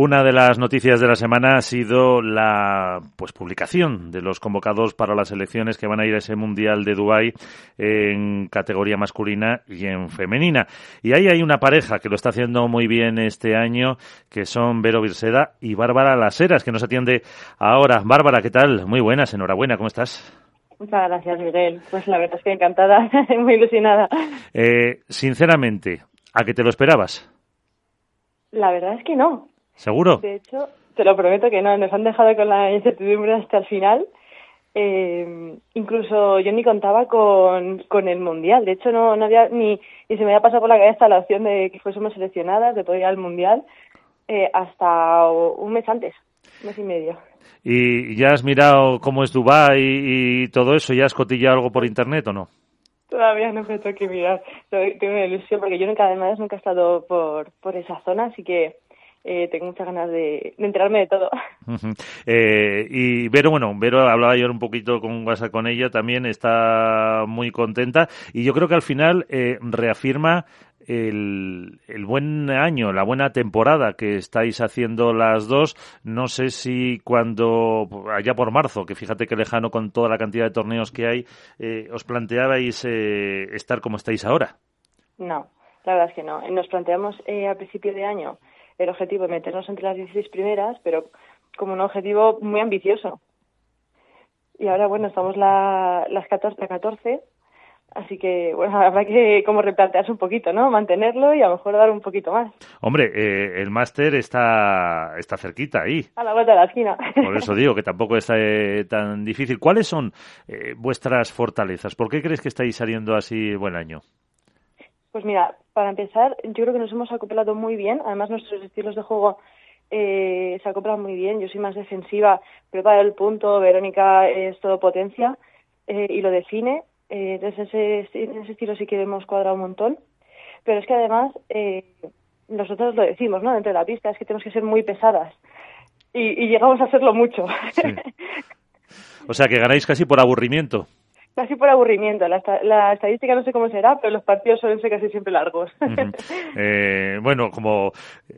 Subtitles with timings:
[0.00, 4.94] Una de las noticias de la semana ha sido la pues publicación de los convocados
[4.94, 7.32] para las elecciones que van a ir a ese Mundial de Dubái
[7.78, 10.68] en categoría masculina y en femenina.
[11.02, 13.96] Y ahí hay una pareja que lo está haciendo muy bien este año,
[14.30, 17.22] que son Vero Virseda y Bárbara Laseras, que nos atiende
[17.58, 18.00] ahora.
[18.04, 18.86] Bárbara, ¿qué tal?
[18.86, 20.32] Muy buenas, enhorabuena, ¿cómo estás?
[20.78, 21.80] Muchas gracias, Miguel.
[21.90, 24.08] Pues la verdad es que encantada, muy ilusionada.
[24.54, 26.02] Eh, sinceramente,
[26.34, 27.28] ¿a qué te lo esperabas?
[28.52, 29.48] La verdad es que no.
[29.78, 30.16] ¿Seguro?
[30.16, 33.66] De hecho, te lo prometo que no, nos han dejado con la incertidumbre hasta el
[33.66, 34.06] final.
[34.74, 38.64] Eh, incluso yo ni contaba con, con el Mundial.
[38.64, 41.20] De hecho, no, no había ni, ni se me había pasado por la cabeza la
[41.20, 43.62] opción de que fuésemos seleccionadas, de poder ir al Mundial,
[44.26, 46.12] eh, hasta un mes antes,
[46.60, 47.16] un mes y medio.
[47.62, 50.92] ¿Y ya has mirado cómo es Dubái y, todo eso?
[50.92, 52.48] ¿Ya has cotillado algo por internet o no?
[53.08, 54.42] Todavía no me tengo que mirar.
[54.70, 58.42] Tengo una ilusión porque yo nunca, además, nunca he estado por, por esa zona, así
[58.42, 58.74] que
[59.28, 61.30] eh, tengo muchas ganas de, enterarme de todo.
[62.26, 67.24] eh, y Vero, bueno, Vero hablaba yo un poquito con WhatsApp con ella, también está
[67.28, 70.46] muy contenta y yo creo que al final eh, reafirma
[70.86, 75.76] el, el, buen año, la buena temporada que estáis haciendo las dos.
[76.02, 80.46] No sé si cuando, allá por marzo, que fíjate que lejano con toda la cantidad
[80.46, 81.26] de torneos que hay,
[81.58, 84.56] eh, os planteabais eh, estar como estáis ahora.
[85.18, 85.48] No,
[85.84, 86.40] la verdad es que no.
[86.48, 88.38] Nos planteamos eh, a principio de año
[88.78, 91.06] el objetivo de meternos entre las 16 primeras, pero
[91.56, 93.20] como un objetivo muy ambicioso.
[94.58, 97.20] Y ahora, bueno, estamos la, las 14 a 14,
[97.94, 100.70] así que, bueno, habrá que como replantearse un poquito, ¿no?
[100.70, 102.52] Mantenerlo y a lo mejor dar un poquito más.
[102.80, 106.06] Hombre, eh, el máster está, está cerquita ahí.
[106.16, 106.96] A la vuelta de la esquina.
[107.14, 109.58] Por eso digo que tampoco es eh, tan difícil.
[109.58, 110.12] ¿Cuáles son
[110.46, 111.94] eh, vuestras fortalezas?
[111.94, 114.00] ¿Por qué crees que estáis saliendo así buen año?
[115.18, 118.00] Pues mira, para empezar, yo creo que nos hemos acoplado muy bien.
[118.06, 119.38] Además, nuestros estilos de juego
[119.90, 121.40] eh, se acoplan muy bien.
[121.40, 123.58] Yo soy más defensiva, prepara el punto.
[123.58, 125.36] Verónica es todo potencia
[125.88, 126.84] eh, y lo define.
[127.08, 129.98] Eh, entonces, en ese estilo sí que hemos cuadrado un montón.
[130.62, 131.82] Pero es que además, eh,
[132.46, 133.52] nosotros lo decimos, ¿no?
[133.52, 135.34] Dentro de la pista, es que tenemos que ser muy pesadas.
[136.14, 137.44] Y, y llegamos a hacerlo mucho.
[139.26, 140.86] O sea, que ganáis casi por aburrimiento
[141.38, 142.26] casi por aburrimiento.
[142.26, 145.70] La, la, estadística no sé cómo será, pero los partidos suelen ser casi siempre largos.
[145.80, 146.14] Uh -huh.
[146.56, 147.92] eh, bueno, como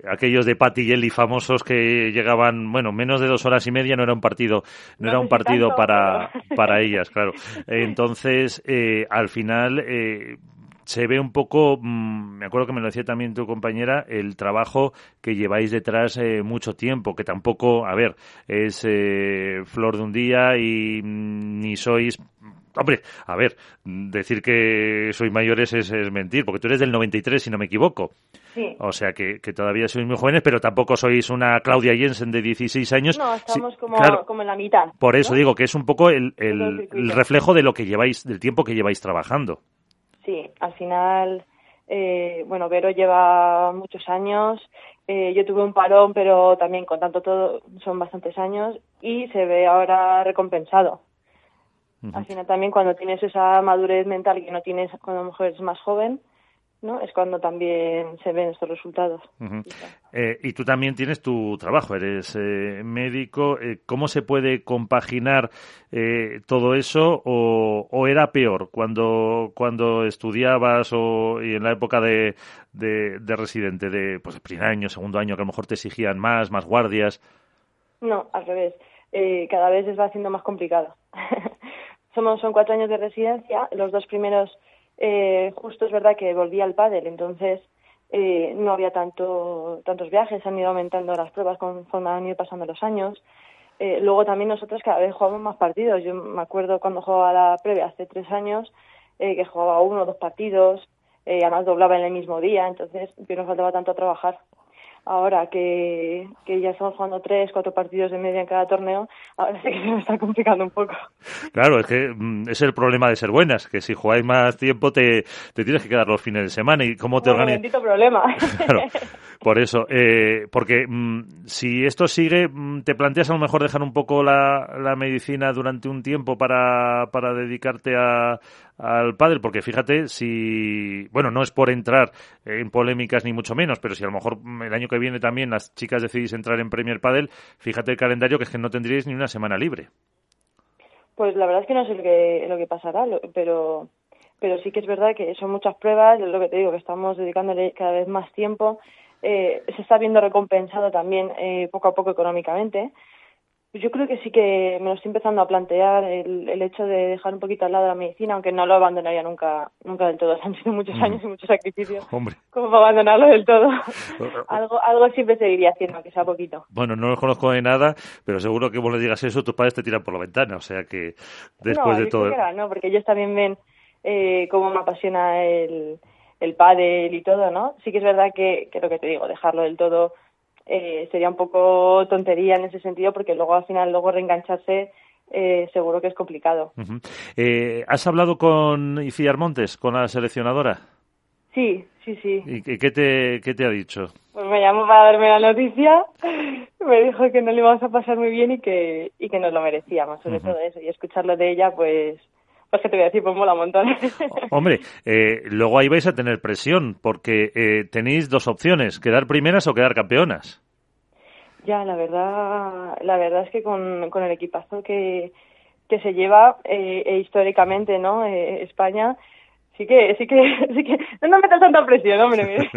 [0.06, 3.97] aquellos de Patty y Eli famosos que llegaban, bueno, menos de dos horas y media
[3.97, 4.62] no era un partido,
[4.99, 6.56] no, no era un partido tanto, para, pero...
[6.56, 7.33] para ellas, claro.
[7.66, 10.37] Entonces, eh, al final, eh,
[10.91, 14.34] se ve un poco, mmm, me acuerdo que me lo decía también tu compañera, el
[14.37, 18.16] trabajo que lleváis detrás eh, mucho tiempo, que tampoco, a ver,
[18.49, 22.19] es eh, flor de un día y mmm, ni sois
[22.77, 27.43] Hombre, a ver, decir que sois mayores es, es, mentir, porque tú eres del 93,
[27.43, 28.13] si no me equivoco.
[28.55, 28.77] Sí.
[28.79, 32.43] O sea, que, que, todavía sois muy jóvenes, pero tampoco sois una Claudia Jensen de
[32.43, 33.19] 16 años.
[33.19, 34.93] No, estamos sí, como, claro, como en la mitad.
[34.99, 35.39] Por eso ¿no?
[35.39, 38.65] digo que es un poco el, el, el, reflejo de lo que lleváis, del tiempo
[38.65, 39.61] que lleváis trabajando.
[40.25, 41.45] Sí, al final,
[41.89, 44.61] eh, bueno, Vero lleva muchos años.
[45.09, 49.45] Eh, yo tuve un parón, pero también con tanto todo son bastantes años y se
[49.45, 51.01] ve ahora recompensado.
[52.03, 52.16] Uh -huh.
[52.16, 55.47] Al final también cuando tienes esa madurez mental que no tienes cuando a lo mejor
[55.47, 56.21] eres más joven,
[56.83, 57.00] ¿no?
[57.00, 59.21] Es cuando también se ven estos resultados.
[59.38, 59.75] Uh -huh.
[60.12, 63.59] eh, y tú también tienes tu trabajo, eres eh, médico.
[63.60, 65.50] Eh, ¿Cómo se puede compaginar
[65.93, 72.00] eh, todo eso o, o, era peor cuando, cuando estudiabas o y en la época
[72.00, 72.34] de,
[72.72, 76.19] de, de residente, de pues, primer año, segundo año, que a lo mejor te exigían
[76.19, 77.21] más, más guardias?
[78.00, 78.75] No, al revés.
[79.12, 80.94] Eh, cada vez se va haciendo más complicado.
[82.15, 84.50] Somos, son cuatro años de residencia, los dos primeros
[84.98, 87.60] eh, justo es verdad que volví al pádel, entonces
[88.10, 92.66] eh, no había tanto, tantos viajes, han ido aumentando las pruebas conforme han ido pasando
[92.66, 93.22] los años.
[93.78, 96.04] Eh, luego también nosotros cada vez jugamos más partidos.
[96.04, 98.71] Yo me acuerdo cuando jugaba la previa hace tres años
[99.19, 100.87] eh, que jugaba uno o dos partidos,
[101.25, 104.38] eh, además doblaba en el mismo día, entonces que no faltaba tanto trabajar
[105.05, 109.60] ahora que, que ya estamos jugando tres, cuatro partidos de media en cada torneo, ahora
[109.63, 110.92] sí que se me está complicando un poco.
[111.53, 114.92] Claro, es que mm, es el problema de ser buenas, que si jugáis más tiempo
[114.92, 117.60] te, te tienes que quedar los fines de semana y cómo te organizas.
[117.63, 118.22] bendito problema.
[118.66, 118.83] Claro,
[119.41, 123.83] por eso, eh, porque mm, si esto sigue, mm, te planteas a lo mejor dejar
[123.83, 128.39] un poco la, la medicina durante un tiempo para, para dedicarte a,
[128.77, 132.10] al pádel, porque fíjate si, bueno, no es por entrar
[132.45, 135.48] en polémicas ni mucho menos, pero si a lo mejor el año que viene también
[135.48, 139.07] las chicas decidís entrar en Premier Padel, fíjate el calendario que es que no tendríais
[139.07, 139.89] ni una semana libre.
[141.15, 143.89] Pues la verdad es que no sé lo que, lo que pasará, pero,
[144.39, 146.77] pero sí que es verdad que son muchas pruebas, es lo que te digo, que
[146.77, 148.81] estamos dedicándole cada vez más tiempo.
[149.22, 152.93] Eh, se está viendo recompensado también eh, poco a poco económicamente.
[153.72, 157.07] Yo creo que sí que me lo estoy empezando a plantear el, el hecho de
[157.07, 160.37] dejar un poquito al lado la medicina, aunque no lo abandonaría nunca nunca del todo.
[160.43, 162.05] Han sido muchos años y muchos sacrificios.
[162.13, 162.34] Hombre.
[162.51, 163.69] Como para abandonarlo del todo.
[164.49, 166.65] algo, algo siempre seguiría haciendo, aunque sea poquito.
[166.71, 167.95] Bueno, no los conozco de nada,
[168.25, 170.57] pero seguro que vos le digas eso, tus padres te tiran por la ventana.
[170.57, 171.15] O sea que
[171.61, 172.33] después de todo.
[172.55, 173.59] no, porque ellos también ven
[174.03, 176.01] eh, cómo me apasiona el,
[176.41, 177.75] el pádel y todo, ¿no?
[177.84, 180.15] Sí que es verdad que, que lo que te digo, dejarlo del todo
[180.66, 184.92] eh, sería un poco tontería en ese sentido porque luego al final luego reengancharse
[185.33, 186.72] eh, seguro que es complicado.
[187.37, 190.81] eh, ¿Has hablado con Iciar Montes, con la seleccionadora?
[191.54, 192.42] Sí, sí, sí.
[192.47, 194.09] ¿Y qué te, qué te ha dicho?
[194.33, 196.07] Pues me llamó para darme la noticia,
[196.87, 199.53] me dijo que no le íbamos a pasar muy bien y que, y que nos
[199.53, 200.81] lo merecíamos, sobre todo eso.
[200.81, 202.21] Y escucharlo de ella, pues,
[202.71, 203.87] pues que te voy a decir, pues mola un montón.
[204.51, 209.67] Hombre, eh, luego ahí vais a tener presión, porque eh, tenéis dos opciones, quedar primeras
[209.67, 210.63] o quedar campeonas.
[211.67, 215.33] Ya, la verdad, la verdad es que con, con el equipazo que,
[215.89, 218.25] que se lleva eh, e históricamente, ¿no?
[218.25, 219.16] Eh, España,
[219.80, 220.36] sí que, sí que,
[220.74, 222.68] sí que, no me metas tanta presión, hombre.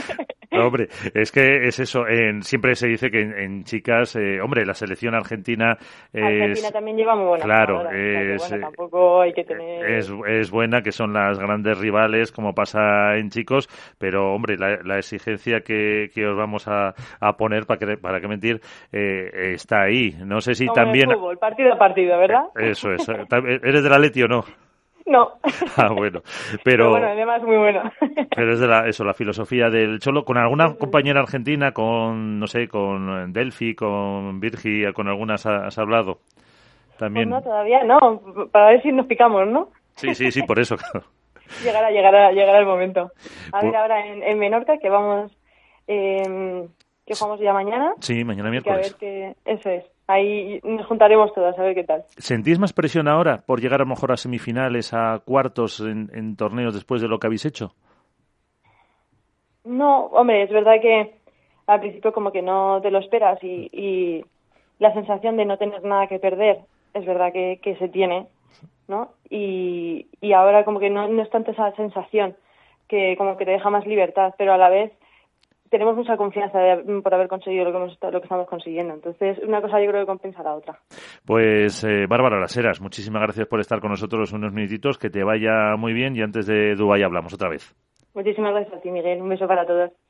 [0.50, 4.40] no, hombre, es que es eso, en, siempre se dice que en, en chicas, eh,
[4.42, 5.78] hombre, la selección argentina
[6.12, 6.22] es...
[6.22, 9.90] Argentina también lleva muy buena Claro, es, bueno, tampoco hay que tener...
[9.90, 13.68] es, es buena, que son las grandes rivales, como pasa en chicos,
[13.98, 18.20] pero, hombre, la, la exigencia que, que os vamos a, a poner, para que, para
[18.20, 18.60] que mentir,
[18.92, 20.14] eh, está ahí.
[20.24, 21.10] No sé si Como también...
[21.10, 22.44] El fútbol, partido a partido, ¿verdad?
[22.56, 23.08] Eso es.
[23.08, 24.44] ¿Eres de la Leti o no?
[25.10, 25.32] No.
[25.76, 26.20] Ah, bueno.
[26.22, 27.82] Pero, Pero bueno, además muy bueno.
[28.36, 30.24] pero es de la, eso, la filosofía del Cholo.
[30.24, 36.20] ¿Con alguna compañera argentina, con, no sé, con Delphi, con Virgi, con algunas has hablado?
[36.98, 37.28] También.
[37.28, 37.98] Pues no, todavía no.
[38.52, 39.70] Para ver si nos picamos, ¿no?
[39.96, 41.06] Sí, sí, sí, por eso, claro.
[41.64, 43.10] Llegará, llegará, llegará el momento.
[43.52, 45.36] A ver Pues- ahora en, en Menorca, que vamos...
[45.88, 46.68] Eh,
[47.10, 47.92] que jugamos ya mañana.
[48.00, 48.94] Sí, mañana Que a ver miércoles.
[49.00, 49.34] qué...
[49.44, 49.84] Eso es.
[50.06, 52.02] Ahí nos juntaremos todas a ver qué tal.
[52.16, 56.36] ¿Sentís más presión ahora por llegar a lo mejor a semifinales, a cuartos en, en
[56.36, 57.72] torneos después de lo que habéis hecho?
[59.64, 61.14] No, hombre, es verdad que
[61.66, 64.24] al principio como que no te lo esperas y, y
[64.78, 66.60] la sensación de no tener nada que perder
[66.94, 68.26] es verdad que, que se tiene,
[68.88, 69.10] ¿no?
[69.28, 72.34] Y, y ahora como que no, no es tanto esa sensación
[72.88, 74.92] que como que te deja más libertad, pero a la vez
[75.70, 78.92] tenemos mucha confianza de- por haber conseguido lo que, hemos, lo que estamos consiguiendo.
[78.94, 80.78] Entonces, una cosa yo creo que compensa la otra.
[81.24, 85.76] Pues eh, Bárbara Laseras, muchísimas gracias por estar con nosotros unos minutitos, que te vaya
[85.78, 87.74] muy bien y antes de Dubái hablamos otra vez.
[88.14, 89.22] Muchísimas gracias a ti, Miguel.
[89.22, 89.90] Un beso para todos.